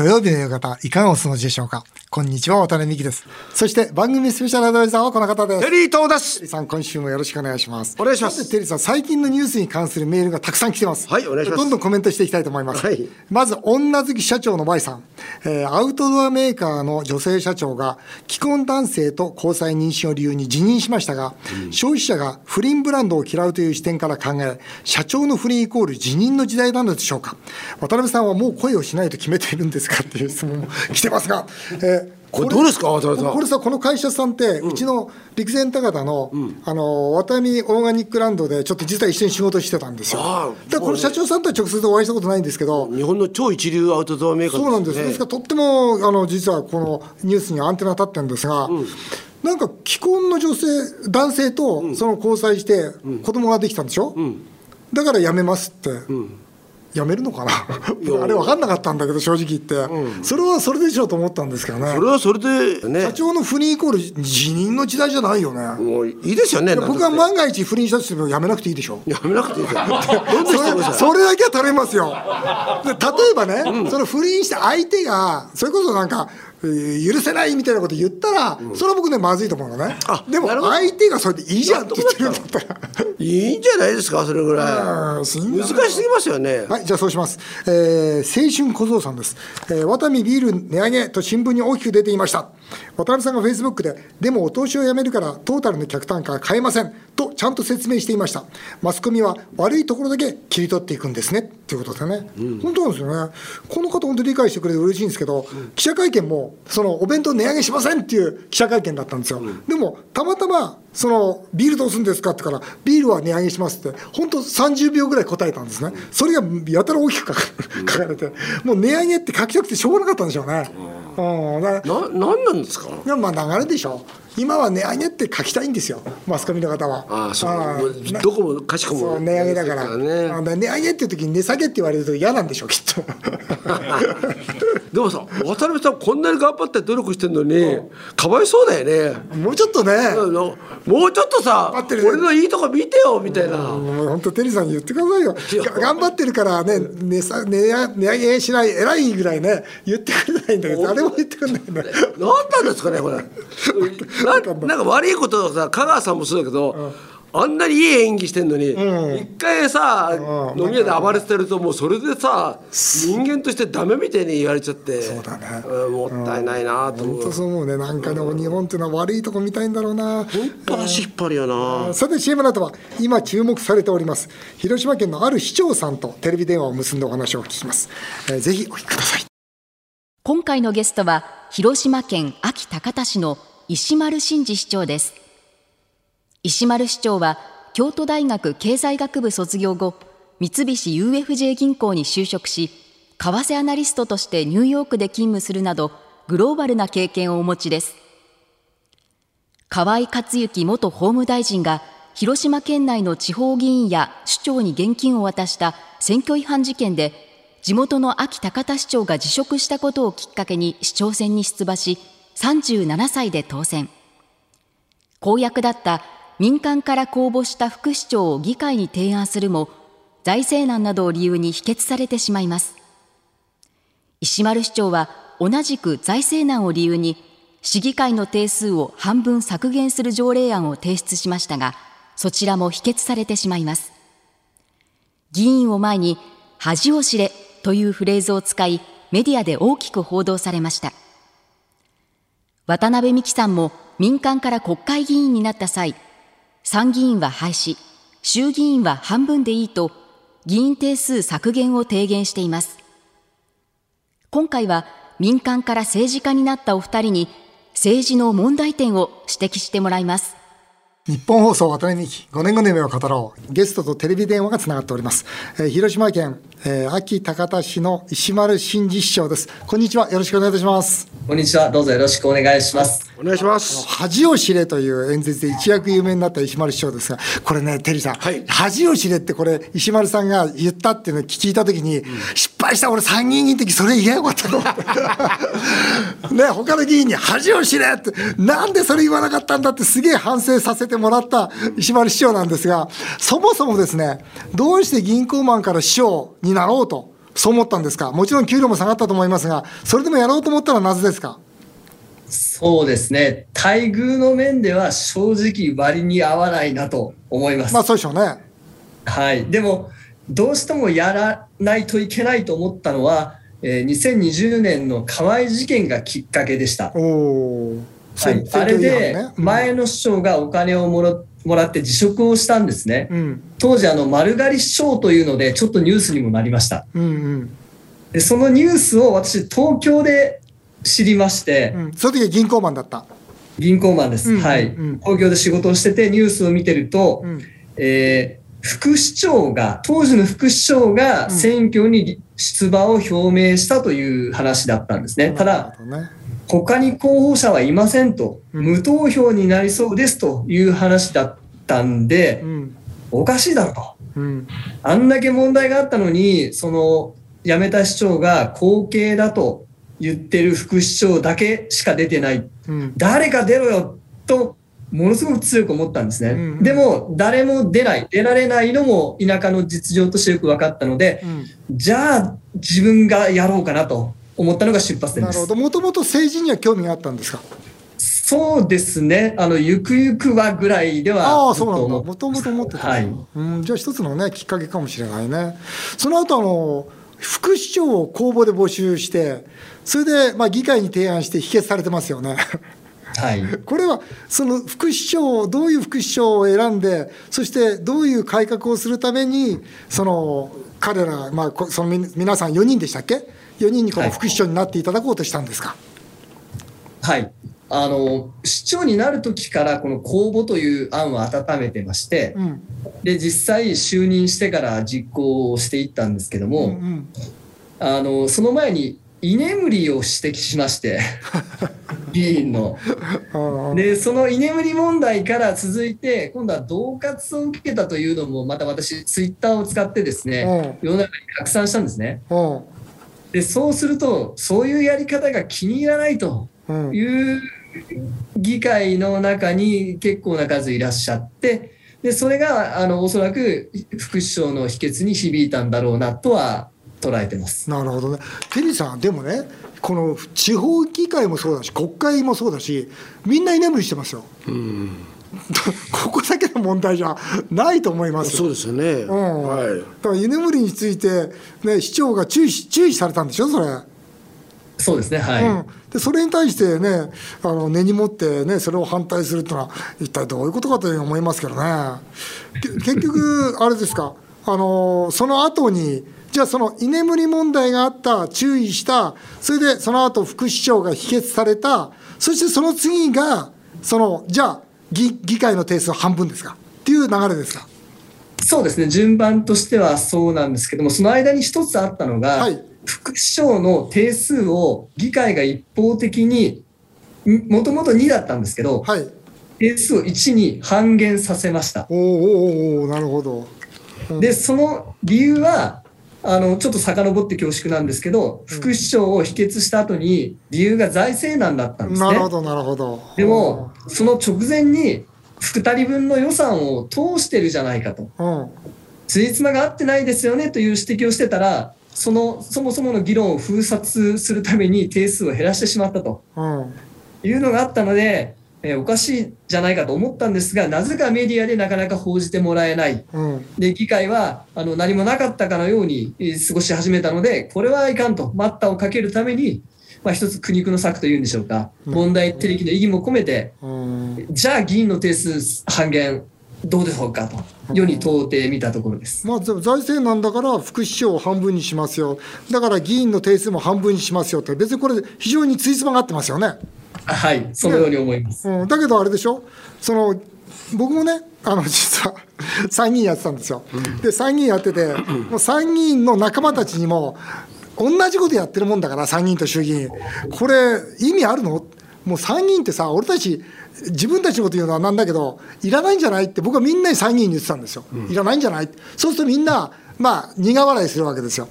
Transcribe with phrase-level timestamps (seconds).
[0.00, 1.84] 土曜日の夕方、いかがお過ごしでしょうか？
[2.08, 3.26] こんにちは、渡辺美希です。
[3.52, 5.60] そして番組スペシャルアドバイザーはこの方です。
[5.62, 7.96] テリー東ですテリーさん、今週もよろしくお願いします。
[8.00, 11.06] お願いしますさてテリーさん、最近のニュースに関するメールがたくさん来てます。
[11.06, 12.86] はいお願いしますどんどんコメントしていきたいと思います。
[12.86, 15.02] はいまず、女好き社長のバイさん。
[15.44, 21.34] えーアウトドアメーカーの女性社長が、既婚男性と交際妊娠を理由に辞任しましたが、
[21.70, 27.36] 消費者が不倫ブランドを嫌うという視点から考え、社長の不倫イコール辞任の時代なのでしょうか？
[27.80, 30.02] 渡辺さんはもう恋をしないと決めているんですか？
[30.02, 31.46] っていう質問も来てますが、
[31.82, 32.86] えーこれどうですか？
[32.90, 33.32] 渡辺さん。
[33.32, 36.30] これさ、この会社さんって、うちの陸前高田の、
[36.64, 40.20] あの、ワタミオーガニックランドで、ちょっと実は一緒に仕事してたんですよ。
[40.22, 44.96] ああで、この社長さんとは直接お会いしたことないんですけど、日本の超一流アウトドアメーカーそうなんです。
[44.98, 48.68] ねですから、とっても、あの、実はこのニュースにはアンテナ立ってるんですが、
[49.42, 50.66] なんか既婚の女性、
[51.10, 52.92] 男性とその交際して、
[53.24, 54.14] 子供ができたんでしょ、
[54.92, 55.90] だから辞めますって。
[56.92, 57.52] 辞めるのかな？
[58.22, 59.74] あれ分かんなかったんだけど正直言って、
[60.22, 61.92] それはそれでしょうと思ったんですけどね。
[61.94, 63.02] それはそれでね。
[63.02, 65.60] 社長の不倫イコール辞任の時代じゃないよね。
[65.82, 68.96] もういいですよね僕は万が一不倫したとしても辞めなくていいでしょ。
[69.04, 70.94] てやめなくていいで してください。
[70.94, 72.12] それだけは頼みますよ。
[72.84, 72.96] で例
[73.32, 82.80] えばね、その不倫した相手がそれこそなんかえー許せないみたいなこと言ったら、それは僕ねまずいと思うのねあでも相手がそれでいいじゃんって言ってるんだったら
[83.18, 84.66] いいんじゃないですかそれぐらい
[85.16, 85.40] 難しす
[86.02, 87.38] ぎますよねはい、じゃあそうします。
[87.66, 89.36] えー、青春小僧さんです。
[89.68, 92.50] えー、ワタミビール値上げと新聞に大きく出ていました。
[92.96, 96.94] 渡辺さんがフェイスブックで、でもお通しをやめるからトータルの客単価は変えません。
[97.20, 98.44] とちゃんと説明していました。
[98.80, 101.40] マスコミは悪いところだけ切り取っていくんですね。
[101.40, 102.30] っていうことですよね。
[102.62, 103.32] 本当なんですよね。
[103.68, 105.46] この方本当に理解してくれて嬉しいんですけど、
[105.76, 109.42] 記者会見も、そのお弁当値上げしませんっていう記者会見だったんですよ。
[109.68, 115.92] でも、たまたま、そのビールどうするんですかってから、ビールは値上げしますって、本当30秒ぐらい答えたんですね。
[116.10, 118.32] それがやたら大きく書かれて、
[118.64, 120.70] もう値上げって書きたくてしょうがなかったんでしょうね。
[121.16, 122.88] うん、ななんなんですか？
[123.04, 124.04] いやまあ流れでしょ。
[124.36, 127.04] 今は値上げって書きたいんですよ、マスコミの方は。
[127.08, 127.92] ああそう。
[128.22, 130.30] どこもかしこも値上げだから、ね。
[130.56, 133.02] 値上げっていう時に値下げって言われると嫌なんでしょう、きっと。
[134.92, 137.78] でもさ渡辺さんこんなに頑張って努力してるのに
[138.16, 139.20] かわいそうだよね。
[139.36, 139.92] もうちょっとね、
[140.86, 143.56] もうちょっとさ俺のいいとこ見てよみたいな。
[143.58, 147.58] 本当、テリーさんに言ってくださいよ、が頑張ってるからね、値下値
[147.94, 151.82] 上げしない、偉いぐらいね、言ってくれないんだけど、誰も言ってくれないんだ。
[152.18, 153.16] 何なんですかねこれ。
[154.24, 156.92] ななんか悪いことをさ香川さんもそうだけど、
[157.32, 160.10] あんなにいい演技してんのに、一回さ、
[160.54, 160.62] うん。
[160.62, 165.88] 飲み屋で暴れてるともうそれでさ人間としてダメみたいに言われちゃってそうだね。
[165.88, 170.24] んもったいないなと思本う、当そう思うね、なんかでも日本っていうのは悪いとこ見たいんだろうな。
[170.24, 177.88] 本当足引っ張るよな、さて CM の後は今注目されております広島県のある市長さんとテレビ電話を結んでお話を聞きます、
[178.28, 179.22] えーぜひお聞きください。
[180.22, 185.14] 今回のゲストは広島県安芸高田市の石丸真二市長です
[186.42, 187.38] 石丸市長は
[187.74, 189.94] 京都大学経済学部卒業後
[190.40, 192.70] 三菱 UFJ 銀行に就職し
[193.18, 195.92] 為替アナリストとしてニューヨークで勤務するなど
[196.28, 197.94] グローバルな経験をお持ちです。
[199.68, 201.82] 河井克行元法務大臣が
[202.14, 207.12] 広島県内の地方議員や首長に現金を渡した選挙違反事件で
[207.60, 211.98] 地元の安芸高田市長が辞職したことをきっかけに市長選に出馬し
[212.36, 213.90] 37歳で当選。
[215.20, 216.02] 公約だった
[216.40, 219.68] 民間から公募した副市長を議会に提案するも
[220.24, 222.76] 財政難などを理由に否決されてしまいます。
[224.22, 227.22] 石丸市長は同じく財政難を理由に
[227.60, 231.74] 市議会の定数を半分削減する条例案を提出しましたが
[232.16, 233.92] そちらも否決されてしまいます。
[235.32, 236.16] 議員を前に
[236.56, 238.80] 恥を知れというフレーズを使い
[239.12, 240.94] メディアで大きく報道されました。
[242.66, 245.94] 渡辺美樹さんも民間から国会議員になった際
[246.62, 247.76] 参議院は廃止
[248.22, 249.90] 衆議院は半分でいいと
[250.46, 252.78] 議員定数削減を提言しています。
[254.30, 254.86] 今回は
[255.18, 257.28] 民間から政治家になったお二人に
[257.72, 260.36] 政治の問題点を指摘してもらいます。
[261.06, 263.52] 日本放送渡辺美希5年後の夢を語ろう。
[263.54, 265.24] ゲストとテレビ電話がつながっております、
[265.58, 269.48] えー広島県、えー、安芸高田市の石丸真二市長です。
[269.66, 270.10] こんにちは。
[270.10, 271.08] よろしくお願いいたします。
[271.26, 271.70] こんにちは。
[271.70, 273.10] どうぞよろしくお願いします。
[273.18, 273.88] お願いします。
[273.88, 278.44] 恥を知れという演説で一躍有名になった石丸市長ですが、これね、テリーさん、はい。
[278.46, 282.02] 恥を知れってこれ、石丸さんが言ったっていうのを聞いたときに、
[282.34, 284.76] 失敗した俺参議院議員の時それ言えばよかったと思っ
[286.28, 286.34] て。
[286.34, 294.18] ね、他の議員に恥を知れって、なんでそれ言わなかったんだってすげえ反省させてもらった石丸市長なんですが、そもそもですね、
[294.54, 301.38] どうして銀行マンから市長になろうと、そう思ったんですか、もちろん給料も下がったと思いますが、それでもやろうと思ったらなぜですか？
[302.28, 307.74] そうですね、待遇の面では正直、割に合わないなと思います。
[307.74, 308.36] まあそうでしょうね。
[309.06, 309.90] はい、でも、
[310.30, 316.92] どうしてもやらないといけないと思ったのは、えー、2020年の河合事件がきっかけでした。
[316.94, 317.76] お
[318.16, 327.06] はい、あれで前の市長がお金をもらもらって辞職をしたんですね、うん、当時あの丸刈り市長というのでちょっとニュースにもなりました、うんう
[327.38, 327.56] ん、
[328.12, 330.42] でそのニュースを私東京で
[330.82, 333.06] 知りまして、うん、その時銀行マンだった。
[333.58, 334.70] 銀行マンです、うんうんうん、はい。
[335.02, 337.42] 東京で仕事をしててニュースを見てると、うん、
[337.76, 345.32] えー副市長が、当時の副市長が選挙に出馬を表明したという話だったんですね。
[345.32, 345.74] ただ、
[346.48, 351.36] 他に候補者はいませんと、無投票になりそうですという話だっ
[351.66, 352.44] たんで、
[353.10, 353.96] おかしいだろと。
[354.82, 357.14] あんだけ問題があったのに、その
[357.44, 359.64] 辞めた市長が後継だと
[360.00, 362.46] 言ってる副市長だけしか出てない。
[362.96, 364.56] 誰か出ろよと
[364.90, 366.30] ものすごく強く思ったんですね。
[366.30, 371.22] うんうん、でも、誰も出ない、出られないのも田舎の実情としてよく分かったので、
[371.70, 375.34] うん、じゃあ自分がやろうかなと思ったのが出発点です。
[375.36, 375.60] なるほど。
[375.60, 377.40] もともと政治には興味があったんですか？
[377.98, 379.34] そうですね。
[379.38, 381.26] あの、ゆくゆくはぐらいでは。
[381.26, 381.88] ああ、そうなんだ。
[381.88, 382.88] もともと思ってた。
[382.88, 383.08] はい。
[383.34, 385.58] うん、じゃあ一つのね、きっかけかもしれないね。
[385.98, 386.86] その後、あの、
[387.18, 389.44] 副市長を公募で募集して、
[389.84, 392.36] それで、まあ、議会に提案して否決されてますよね。
[393.20, 400.50] はい、これはその副市長、どういう副市長を選んで、そしてどういう改革をするために、その
[400.80, 403.28] 彼ら、まあ、その皆さん4人でしたっけ、
[403.58, 405.76] 4人にこの副市長になっていただこうとしたんですか？
[407.02, 407.32] はい、
[407.68, 412.62] あの市長になる時からこの公募という案を温めてまして、うん、
[413.02, 417.08] で実際就任してから実行していったんですけども、うんうん、
[417.78, 421.00] あのその前に居眠りを指摘しまして
[422.12, 422.78] 議員の。
[423.74, 432.22] でその居眠り問題から続いて今度は恫喝を受けたというのもまた私ツイッターを使ってですね世の中に拡散したんですね。
[433.32, 436.48] でそうするとそういうやり方が気に入らないと
[436.92, 437.40] いう
[438.36, 446.70] 議会の中に結構な数いらっしゃってでそれがあのおそらく副首相の秘訣に響いたんだろうなとは
[447.00, 448.18] 捉えてますなるほどね。
[448.52, 449.42] テリーさん、でもね、
[449.80, 452.88] この地方議会もそうだし、国会もそうだし、
[453.24, 454.24] みんな居眠りしてますよ。
[454.48, 454.90] うん。
[455.92, 457.16] ここだけの問題じゃ
[457.50, 458.36] ないと思います。
[458.36, 461.30] そうですよね、うん、はい、だから居眠りについて、
[461.62, 463.66] ね、市長が注意注意されたんでしょ、それ。
[464.78, 467.10] そうですね、はい、うん、でそれに対してね、
[467.42, 471.62] あの根に持ってね、それを反対するっていうのは、一体どういうことかというふうに思いますけどね、
[472.82, 474.14] 結局、あれですか、
[474.46, 483.50] あのその後にじゃあその居眠り問題があった、注意した、それでその後副市長が否決された、そしてその次が、
[483.82, 484.62] そのじゃあ
[484.92, 486.56] 議議会の定数半分ですか？
[486.80, 487.66] っていう流れですか？
[488.44, 496.64] そうですね、順番としてはそうなんですけども、その間に一つあったのが、はい、副市長の定数を議会が一方的に、
[497.48, 499.08] もともと2だったんですけど、はい、
[499.58, 501.86] 定数を1に半減させました。
[501.90, 503.46] おおおなるほど。
[504.10, 505.79] うん、で、その理由は、
[506.22, 512.08] あの、ちょっと遡って恐縮なんですけど、副市長を否決した後に、理由が財政難だったんですね。
[512.08, 513.02] なるほど、なるほど。
[513.16, 515.04] でも、その直前に、
[515.40, 518.10] 2人分の予算を通してるじゃないかと。
[519.06, 526.22] ついつまが合ってないですよねという指摘をしてたら、その、そもそもの議論を封殺するために定数を減らしてしまったと。
[527.22, 536.14] いうのがあったので、えー、おかしいじゃないかと思ったんですが、なぜかメディアでなかなか報じてもらえない、うん、で議会はあの何もなかったかのように
[536.46, 539.62] 過ごし始めたので、これはいかんと、待ったをかけるために、
[540.04, 546.24] まあ、一つ苦肉の策というんでしょうか、問題提起の意義も込めて、うん、じゃあ議員の定数半減、
[546.64, 547.38] どうでしょうかと、
[547.72, 552.18] 世に問うてみたところです、まあ、財政なんだから、副市長を半分にしますよ、
[552.50, 556.58] だから議員の定数も半分にしますよって、別にこれ、非常についつまが合ってますよね。
[557.06, 558.48] はい、そのように思います。
[558.48, 559.42] うん、だけどあれでしょ？
[559.80, 560.20] その
[560.74, 562.14] 僕もね、あの実は
[562.70, 563.62] 参議院やってたんですよ。
[564.02, 564.94] で、参議院やってて、
[565.30, 567.16] もう参議院の仲間たちにも、
[567.76, 569.88] 同じことやってるもんだから、参議院と衆議院、
[570.38, 571.64] これ、意味あるの？
[572.04, 573.42] もう参議院ってさ、俺たち、
[573.90, 578.68] 自分たちのこと言うのはなんだけど、いらないんじゃないって、僕はみんなに参議院に言ってたんですよ、いらないんじゃない？
[578.96, 581.48] そうするとみんな、まあ、苦笑いするわけですよ。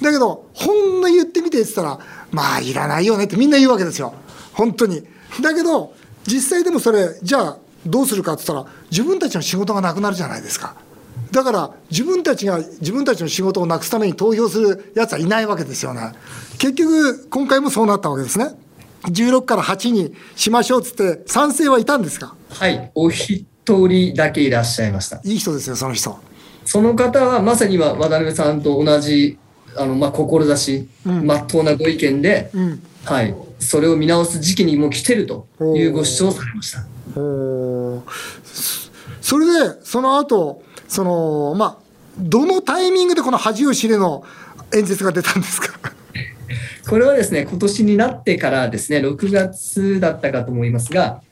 [0.00, 1.98] だけど、ほんの言ってみてって言ったら、
[2.30, 4.14] まあ、いらないよねってみんな言うわけですよ。
[4.52, 5.02] 本当に。
[5.40, 5.94] だけど、
[6.26, 10.74] 実際でもそれ、じゃあどうするかって言ったら、自分たちの仕事がなくなるじゃないですか。
[11.30, 16.12] だから自分たちが自分たちの仕事をなくすために投票するやつはいないわけですよね。
[16.58, 18.54] 結局、今回もそうなったわけですね。
[19.04, 22.34] 16から8にしましょうっつって、賛成はいたんですか？
[22.50, 25.20] はい、お一人だけいらっしゃいました。
[25.24, 26.18] いい人ですよ、その人。
[26.64, 29.38] その方はまさには渡辺さんと同じ
[29.76, 36.84] あの、まあ、志、ま、っとうなご意見で、うん、はい、それを見直す時期にも来てるというご主張をされました。
[39.20, 39.52] それで、
[39.84, 41.82] その後、その、まあ、
[42.18, 44.24] どのタイミングでこの恥を知れの
[44.74, 45.92] 演説が出たんですか？
[46.88, 51.22] これはですね、今年になってからですね、6月だったかと思いますが、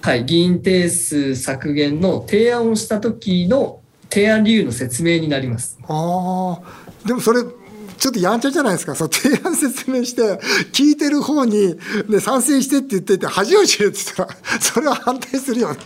[0.00, 5.78] はい、議員定数削減の提案をした時の提案理由の説明になります。
[5.86, 7.42] ああ、でもそれ、
[7.98, 10.22] ちょっとやんちゃじゃないですか、そ提案説明して、
[10.72, 11.76] 聞いてる方に、
[12.08, 15.78] ね、賛成してって言ってて、恥を知れって言ったら、それは反対するよね。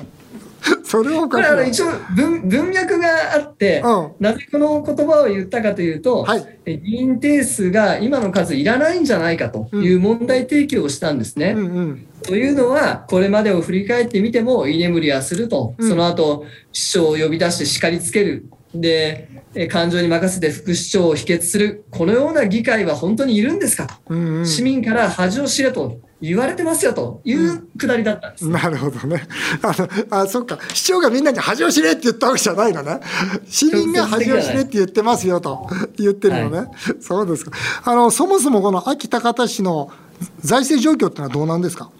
[0.84, 11.54] それをこれあの一応文文脈があって、うん、なぜこの言葉を言ったかというと、はい、議員定数が今の数いらないんじゃないかという問題提起をしたんですね。
[11.56, 11.66] うんうん。
[11.66, 18.46] うんというのは、これまでを振り返ってみても、居眠りはすると、その後、市長を呼び出して叱りつける。
[18.74, 19.28] で、
[19.70, 21.84] 感情に任せて副市長を否決する。
[21.90, 29.26] このような議会は本当にいるんですか、うんうん、市民から恥を知れと言われてますよというくだりだったんです、うん、なるほどね。
[29.60, 29.88] あの
[30.22, 33.00] あそっか、市長がみんなに恥を知れって言ったわけじゃないのね。
[33.46, 36.58] 市民が恥を知れって言ってますよと言ってるのね。
[36.58, 36.68] はい、
[37.00, 37.50] そうですか
[37.84, 38.10] あの。
[38.10, 39.90] そもそもこの秋高田市の
[40.40, 41.90] 財政状況ってのはどうなんですか？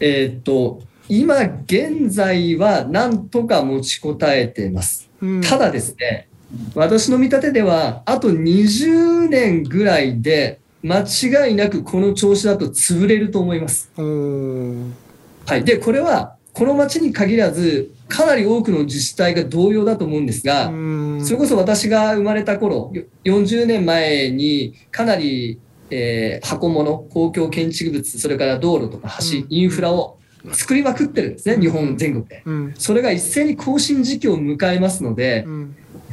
[0.00, 5.10] えー、っと、今現在はなんとか持ちこたえてます。
[5.20, 6.28] うん、ただですね、
[6.74, 13.90] 私の見立てでは、あと20年ぐらいで、間違いなくこの調子だと潰れると思います。
[13.96, 20.66] はい、でこれはこの町に限らずかなり多くの自治体が同様だと思うんですが
[21.24, 22.92] それこそ私が生まれた頃
[23.24, 25.58] 40年前にかなり、
[25.90, 30.18] えー、箱物公共建築物それから道路とか橋インフラを
[30.52, 32.42] 作りまくってるんですね日本全国で。
[32.76, 35.46] それが一斉に更新時期を迎えますので。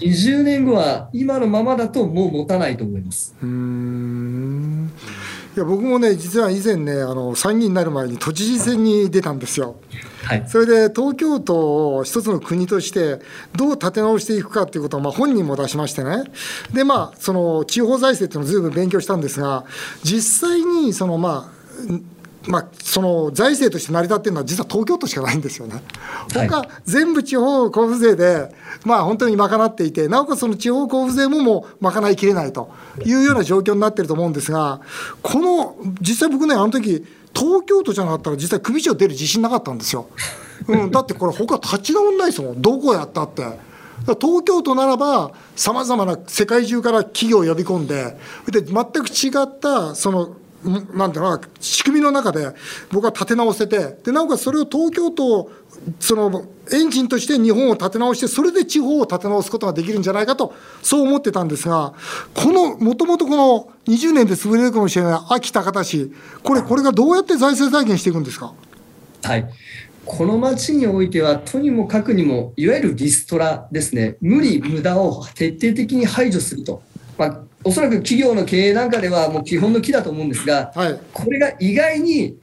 [0.02, 3.36] 20年後は今のままだともう持たないと思います。
[3.42, 4.92] うん
[5.56, 9.76] いや僕もね実は以前ねあの参議院になる前に都知事選に出たんですよ。
[10.24, 13.20] はい、それで東京都を一つの国として
[13.56, 16.24] どう立て直していくかということをまあ本人も出しましてね
[16.74, 19.66] でまあその地方財政っていうのをずいぶん勉強したんですが
[20.04, 21.92] 実際にそのまあ
[22.48, 25.82] まあ、その財政として成り立っているのは実は東京都しかないんですよね。
[26.34, 32.72] 他、全部地方交付税で、まあ、本当に賄っていて、なおかつその地方交付税ももう賄いきれないと
[33.06, 34.82] いうような状況になっていると思うんですが、
[35.22, 40.08] この、実際僕ね、あの時東京都じゃなかったら実際組長出る自信なかったんですよ。
[40.68, 42.62] うん、だってこれ他立ち直んないですもん。
[42.62, 43.44] どこやったって。
[44.20, 48.18] 東京都ならば、さまざまな世界中から企業を呼び込んで、
[48.50, 52.54] で全く違ったそのなんていうの仕組みの中で
[52.92, 55.52] 僕は立て直せて、でなおかつそれを東京都
[56.00, 60.54] そのエンジンとして日本を立て直して、それで地方を立て直すことができるんじゃないかと、
[60.84, 61.94] そう思ってたんですが、
[62.36, 66.12] この、もともとこの20年で潰れるかもしれない秋高田市、
[66.44, 68.54] これ、これがどうやって財政再建していくんですか？
[69.24, 69.50] はい。
[70.06, 76.84] この町においては、とにもかくにも、いわゆるリストラですね、無理、無駄を徹底的に排除すると。
[77.18, 82.38] まあおそらく企業の経営なんかではもう基本の木だと思うんですが、はい、これが意外に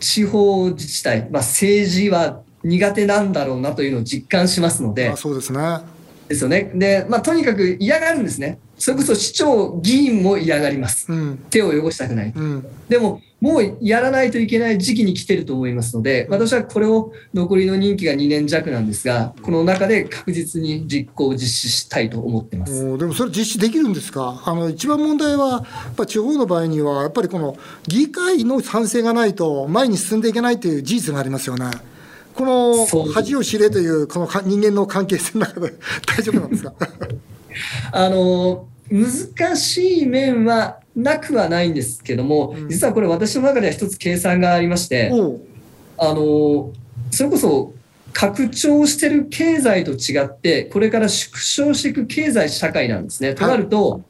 [0.00, 5.10] 地方自治体、まあ、政治は苦手なんだろうなというのを実感しますので。
[5.10, 5.60] あそうですね。
[6.28, 6.70] ですよね。
[6.74, 8.58] で、まあ、とにかく嫌がるんですね。
[8.78, 11.10] それこそ市長、議員も嫌がります。
[11.12, 12.32] うん、手を汚したくない。
[12.34, 25.58] うん、でも、もうやらないといけない時期に来てると思いますので、私はこれを残りの任期が2年弱なんですが、この中で確実に実行、実施したいと思ってますでもそれ、実施できるんですか、あの一番問題は、や
[25.90, 31.66] っぱ地方の場合には、やっぱりこの議会の賛成がないと、前に進んでいけないという事実がありますよね。
[32.34, 35.72] この恥を知れという、この人間の関係性の中で、
[36.06, 36.74] 大丈夫なんですか？
[37.92, 45.10] あの難しい面はなくはないんですけども、実はこれ私の中では一つ計算がありまして、
[45.96, 46.72] あの、
[47.10, 47.72] それこそ
[48.12, 53.34] 拡張してる経済と違って、これから縮小していく経済社会なんですね。
[53.34, 54.02] となると、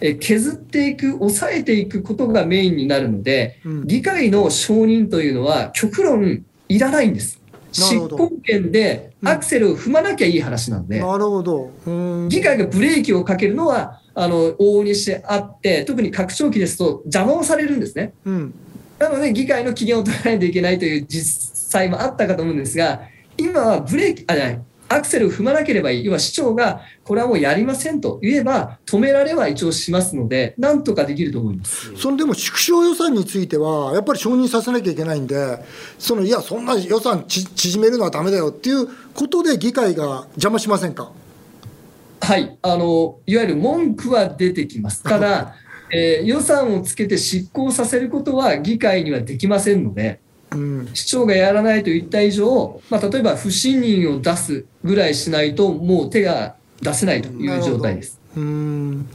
[0.00, 7.39] え削っていく、抑えていくことがメインになるので、議会の承認というのは極論いらないんです。
[7.72, 11.70] 執行権でアクセルを踏まなきゃいい話なんで、なるほど。
[12.28, 18.12] 議会がブレーキをかけるのはあの往々にしてあって、特に拡張期ですと邪魔をされるんですね。
[18.24, 18.54] うん、
[18.98, 23.02] なので、議会の機嫌を取らないといけないという実際もあったかと思うんですが、
[23.36, 24.60] 今はブレーキ、あ、じゃない、
[24.92, 26.04] アクセルを踏まなければいい。
[26.04, 31.96] 要は市長が、これはもうやりませんと言えば、止められは一応しますので、なんとかできると思います。
[31.96, 35.58] そのでも縮小予算については、やっぱり承認させなきゃいけないんで、
[35.96, 41.12] そのいや、そんな予算ち縮めるのはだめだよっていうことで、議会が邪魔しませんか？
[42.20, 45.04] はい、あのいわゆる文句は出てきます。
[45.04, 45.54] ただ、
[45.92, 50.20] えー予算をつけて執行させることは議会にはできませんので、
[50.52, 58.20] うん、市長がやらないと言った以上、まあ、例えば不信任を出すぐらいしないと、もう手が出せないという状態です。
[58.36, 59.08] うん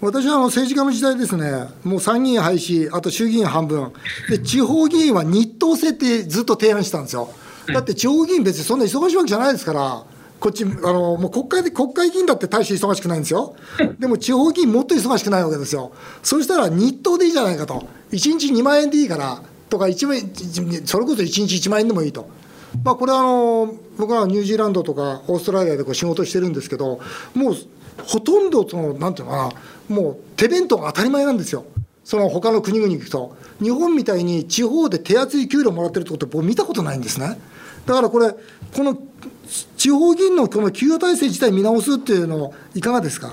[0.00, 3.92] 私はあの政治家の時代ですね、もう参議院廃止、あと衆議院半分、
[4.28, 7.30] で地方議員は日当制ってずっと提案してたんですよ。
[7.72, 10.04] だって地方議員、別にそんな忙しいわけじゃないですから、
[10.40, 13.54] こっち、あのもう国会で、国会議員だって大して忙しくないんですよ。
[13.98, 15.92] でも地方議員、もっと忙しくないわけですよ。
[16.22, 20.16] そしたら日当でいいじゃないかと、1日2万円でいいからとか、一万
[20.84, 22.28] それこそ1日1万円でもいいと。
[22.82, 26.98] まあ、これはあの僕はニュージーランドとかオーストラリアでこう仕事してるんですけど、
[27.34, 27.56] もう
[28.04, 29.54] ほとんどその、なんていうのか
[29.88, 31.64] な、もう手弁当が当たり前なんですよ、
[32.04, 37.38] その他の国々に行くと、日本みたいに地方で手厚い給料もらってるってこと、僕、見たことないんですね。
[37.86, 38.98] だからこれ、この
[39.76, 43.32] 地方議員のこの給与体制自体見直すっていうの、いかがですか？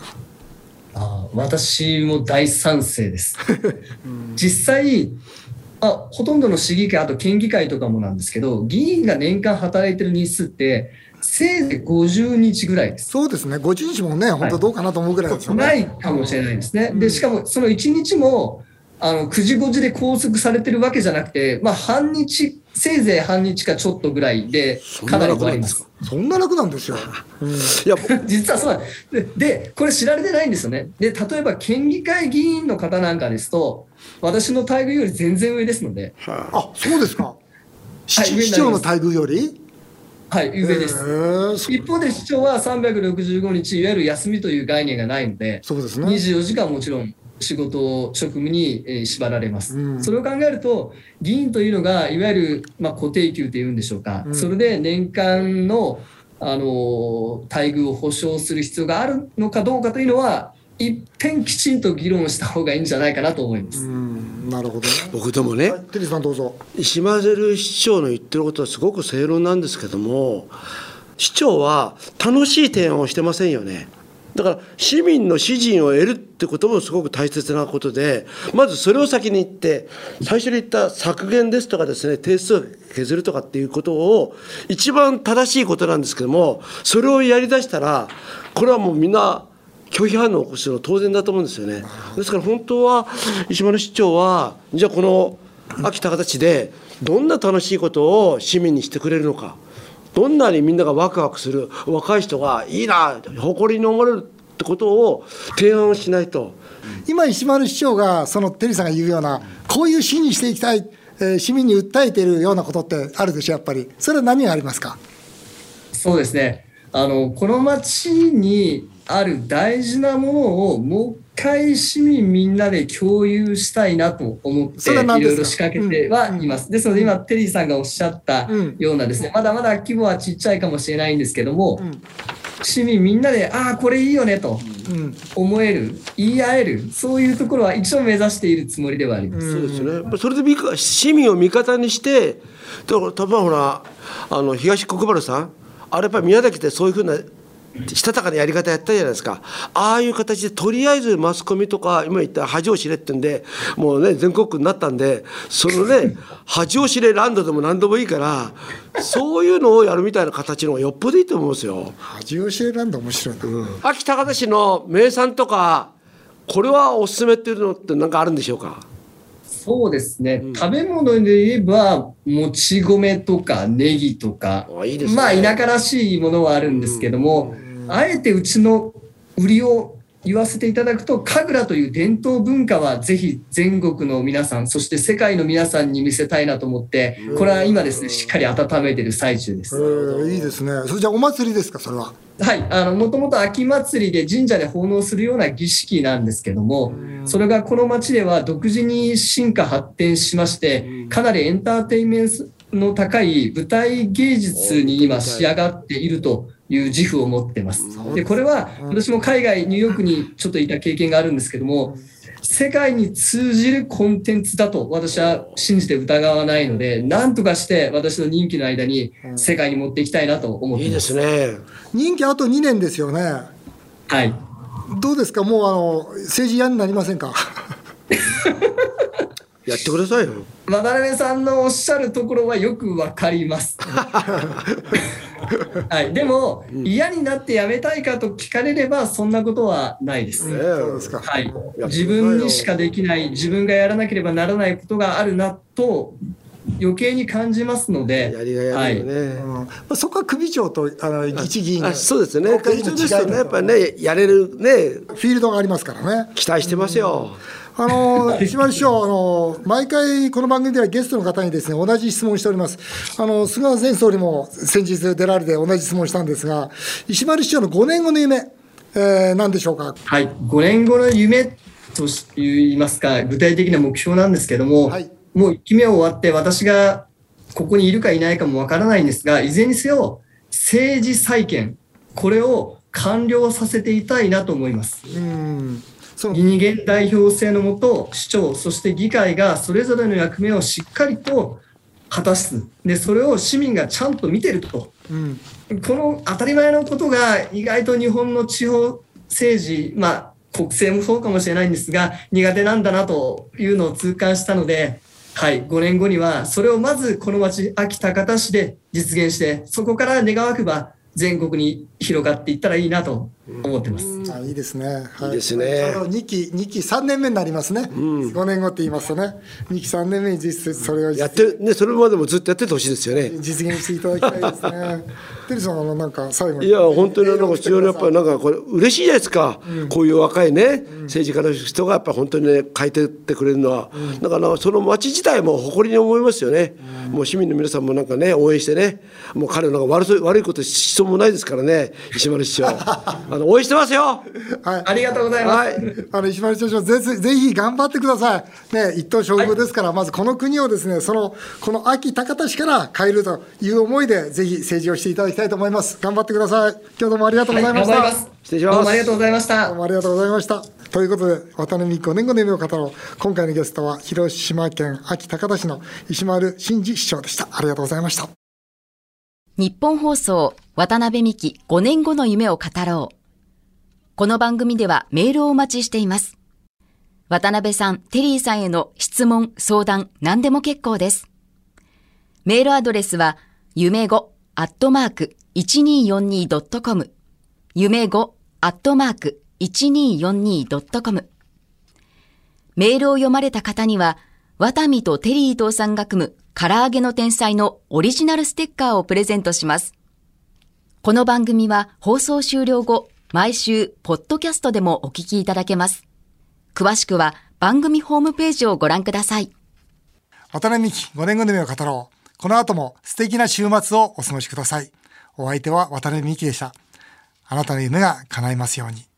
[0.93, 3.38] あー私も大賛成です。
[4.35, 5.09] 実際
[5.81, 13.09] あ、ほとんどの市議会、あと県議会とかもなんですけど、議員が年間働いてる日数って、せいぜい50日ぐらいです。
[13.09, 15.65] そうですね、50日もね、本当どうかなと思うぐらいですよね。
[15.65, 16.91] ないかもしれないですね。
[16.95, 18.63] で、しかもその1日も、
[19.01, 25.17] あの、9時5時で拘束されてるわけじゃなくて、まあ、半日、せいぜい半日かちょっとぐらいで、か？
[25.17, 25.86] なり終わります。
[26.03, 26.98] そんな楽なんですよ。
[27.41, 27.53] うんい
[27.86, 28.81] や 実はそうなん
[29.12, 30.89] でで、これ知られてないんですよね。
[31.00, 33.88] で、例えば県議会議員の方なんかですと、
[34.22, 37.36] 私の待遇より全然上ですので、あそうですか。
[38.08, 39.60] 市 はい市長の待遇より？
[40.29, 40.96] はい、上です。
[41.70, 46.08] 一方で市長は365日、いわゆる休みという概念がないので、そうですね。
[46.08, 49.77] 24時間もちろん仕事、職務にえー縛られます。
[49.77, 55.99] うんそれを考えると、議員というのが、いわゆる、まあ、固定給というんでしょうか、うんそれで年間の、
[56.39, 63.86] あのー待遇を保障する必要があるのかどうかというのは、一遍きちんと議論した方がいいんじゃないかなと思います。
[63.86, 64.88] うん、なるほどね。
[65.12, 66.56] 僕でもね、はい、テリーさんどうぞ。
[66.75, 70.47] 石丸市長の言ってることはすごく正論なんですけども
[71.17, 73.88] 市長は楽しい提案をしてませんよね
[74.36, 79.88] だから市民の支持を得るってこともすごく大切なことでまずそれを先に言って
[80.22, 82.63] 最初に言った削減ですとかですね定数を
[82.96, 84.36] 削るとかっていうことを
[84.70, 88.08] 一番正しいことなんですけどもそれをやりだしたら
[88.54, 89.46] これはもうみんな
[89.91, 91.84] 拒否反応を起こすのは当然だと思うんですよね。
[92.15, 93.08] ですから本当は
[93.50, 95.38] 石丸市長はじゃあこの
[95.84, 96.72] 秋田形で
[97.04, 99.56] どんな楽しいことを市民にしてくれるのか
[100.13, 105.26] どんなにみんながワクワクする若い人がいいな誇りに思われるってことを
[105.58, 106.54] 提案をしないと
[107.08, 113.89] 今、石丸市長が、そのテリーさんが言うような、こういう市にしていきたい、えー市民に訴えているようなことってあるでしょ、やっぱり。
[114.00, 114.97] それは何がありますか？
[115.93, 116.65] そうですね。
[116.93, 120.39] あの、この町にある大事なもの
[120.73, 126.69] をもう一回市民みんなで共有したいなと思って、いろいろ仕掛けてはいます。
[126.69, 128.75] ですので今、テリーさんがおっしゃったうん。
[128.77, 132.01] ようなですね、まだまだ規模はちっちゃいかもしれないんですけども、ん。
[132.63, 139.51] 市民みんなで、ああ、これいいよねとうん、思える、言い合える、そういうところは一応目指しているつもりではあります。
[139.51, 140.17] そうですね。
[140.17, 142.39] それで市民を味方にして
[142.88, 143.84] だから多分ほら
[144.30, 145.51] あの東国原さん
[145.91, 147.17] あれやっぱり宮崎でそういうふうな
[147.93, 149.41] したたかなやり方やったじゃないですか
[149.73, 153.45] ああいう形でとりあえずマスコミとか今言った恥を知れってんで
[153.77, 158.51] もうね全国区になったんでそのね 恥を知れランドでも何でもいいから
[159.01, 161.93] そういうのをやるみたいな形の方がよっぽどいいと思うんですよ。
[161.97, 163.43] 恥を知れランド面白いな。
[163.84, 165.91] 秋高田市の名産とか
[166.47, 168.82] これはおすすめっていうのって何かあるんでしょうか？
[169.63, 174.67] そうですね、食べ物で言えば、もち米とかネギとか、
[175.13, 175.15] ね。
[175.15, 177.54] まあ田舎らしいものはあるんですけども、
[177.88, 178.91] あえてうちの
[179.38, 189.75] 売りを言わせていただくと、神楽という伝統文化はぜひ全国の皆さん、そして世界の皆さんに見せたいなと思って、これは今ですね、しっかり温めている最中でえす。
[189.77, 190.71] ーいいですね。
[190.86, 192.13] それじゃあお祭りですか、それは。
[192.39, 196.93] はい、あの、もともと秋祭りで神社で奉納するような儀式なんですけども、
[197.25, 207.84] それがこの町では独自に進化発展しまして、かなりエンターテインメントの高い舞台芸術に今仕上がっているという自負を持ってます。
[208.15, 211.97] で、これは私も海外、ニューヨークにちょっといた経験があるんですけども、
[212.41, 221.12] 世界に通じるコンテンツだと私は信じて疑わないので、なんとかして私の任期の間に世界に持っていきたいなと思っています。
[221.12, 221.57] いいですね。
[221.93, 223.21] 任期あと2年ですよね。
[224.07, 224.34] はい。
[225.01, 227.34] どうですか、もうあの政治嫌になりませんか？
[229.65, 230.31] やってくださいよ。
[230.67, 233.77] 渡辺さんのおっしゃるところはよくわかります。
[235.89, 240.49] はい、でも、うん、嫌になってやめたいかと聞かれればそんなことはないです。
[240.49, 241.19] うん、そうですか。
[241.19, 241.54] はい。
[241.86, 246.15] 自分にしかできない自分がやらなければならないことがあるなと
[246.80, 249.13] 余計に感じますので、やりがいあるよね。
[249.13, 252.60] はいうんまあ、そこは首長とあの一議員がそうですね。
[252.60, 256.32] 首長ですとねやっぱりねやれるねフィールドがありますからね。
[256.36, 257.32] 期待してますよ。
[257.78, 262.78] あの石丸師匠あの、毎回この番組ではゲストの方にです、ね、同じ質問しております、
[263.17, 266.69] あの菅前総理も先日出られて同じ質問したんですが、
[267.08, 268.52] 石丸師匠の5年後の夢、
[268.93, 269.95] えー、何でしょうか？
[270.04, 271.58] はい、5年後の夢
[271.95, 277.08] といいますか、具体的な目標なんですけども、はい、もう1期目終わって、私が
[277.54, 281.78] ここにいるかいないかもわからないんですが、いずれにせよ、政治再建、
[282.15, 285.06] これを完了させていたいなと思います。
[285.08, 285.84] うん
[286.30, 291.60] 議二元代表制のもと、市長、そして議会がそれぞれの役目をしっかりと
[292.10, 292.63] 果たす。
[292.86, 294.94] で、それを市民がちゃんと見てると。
[295.10, 295.39] うん、
[295.82, 305.00] この当たり前のことが意外と日本の地方政治、まあ、国政もそうかもしれないんですが、苦手なんだなというのを痛感したので、
[305.34, 313.30] はい、5年後には、それをまずこの町、秋高田市で実現して、そこから願わくば、全国に広がっていったらいいなと
[313.63, 314.06] 思ってます。
[314.34, 314.86] あいいですね。
[315.13, 315.94] はい、いいですね。
[316.08, 317.89] 二期二期三年目になりますね。
[318.34, 319.36] 五、うん、年後って言いますとね、
[319.70, 323.32] 二期三年目に実質それをやってねそれまでもずっとやっててほしいですよね。
[323.39, 325.04] 実現していただきたいですね。
[325.51, 329.59] テリーさんあのなんか最後いや本当になんか必要にやっぱりなんかこれ嬉しいじゃないですか。
[329.67, 336.75] うん、こういう若いね政治家の人がやっぱ本当にね書いてってくれるのは、うん、だからその町自体も誇りに思いますよね。
[337.09, 339.01] もう市民の皆さんもなんかね応援してね、
[339.33, 344.23] もう彼の悪悪いことしそうもないですからね石丸市長 あの応援してますよ。
[344.63, 345.57] はい、ありがとうございます。
[345.57, 348.75] はい、あの石丸社長ぜひ、ぜひ頑張ってください。
[348.75, 355.97] ね、一等勝負ですから、はい、まずこの国をですね、その、この秋高田市から変えるという思いで、ぜひ政治をしていただきたいと思います。
[356.01, 356.71] 頑張ってください。
[356.71, 357.99] 今日どうもありがとうございました。
[357.99, 358.12] はい、
[358.43, 358.75] 失礼します。
[358.75, 359.67] どうもありがとうございました。
[359.67, 360.62] どうもありがとうございました。
[360.91, 363.17] ということで、渡辺美5年後の夢を語ろう。
[363.17, 367.47] 今回のゲストは、広島県秋高田市の石丸真二市長でした。
[367.51, 368.27] ありがとうございました。
[369.58, 373.15] 日本放送、渡辺美希5年後の夢を語ろう。
[374.15, 376.38] この番組ではメールをお待ちしています。
[377.30, 381.27] 渡辺さん、テリーさんへの質問、相談、何でも結構です。
[382.43, 383.38] メールアドレスは、
[383.73, 387.13] 夢5アットマーク 1242.com
[387.73, 391.29] 夢5アットマーク 1242.com
[392.75, 394.17] メールを読まれた方には、
[394.57, 399.93] ワタミとテリー伊藤さんが組む唐揚げの天才のオリジナルステッカーをプレゼントします。
[401.01, 406.03] この番組は放送終了後、毎週、ポッドキャストでもお聞きいただけます。
[406.75, 409.51] 詳しくは番組ホームページをご覧ください。
[410.51, 412.20] 渡辺美希5年後の夢を語ろう。
[412.41, 414.91] この後も素敵な週末をお過ごしください。
[415.38, 416.73] お相手は渡辺美希でした。
[417.45, 419.11] あなたの夢が叶いますように。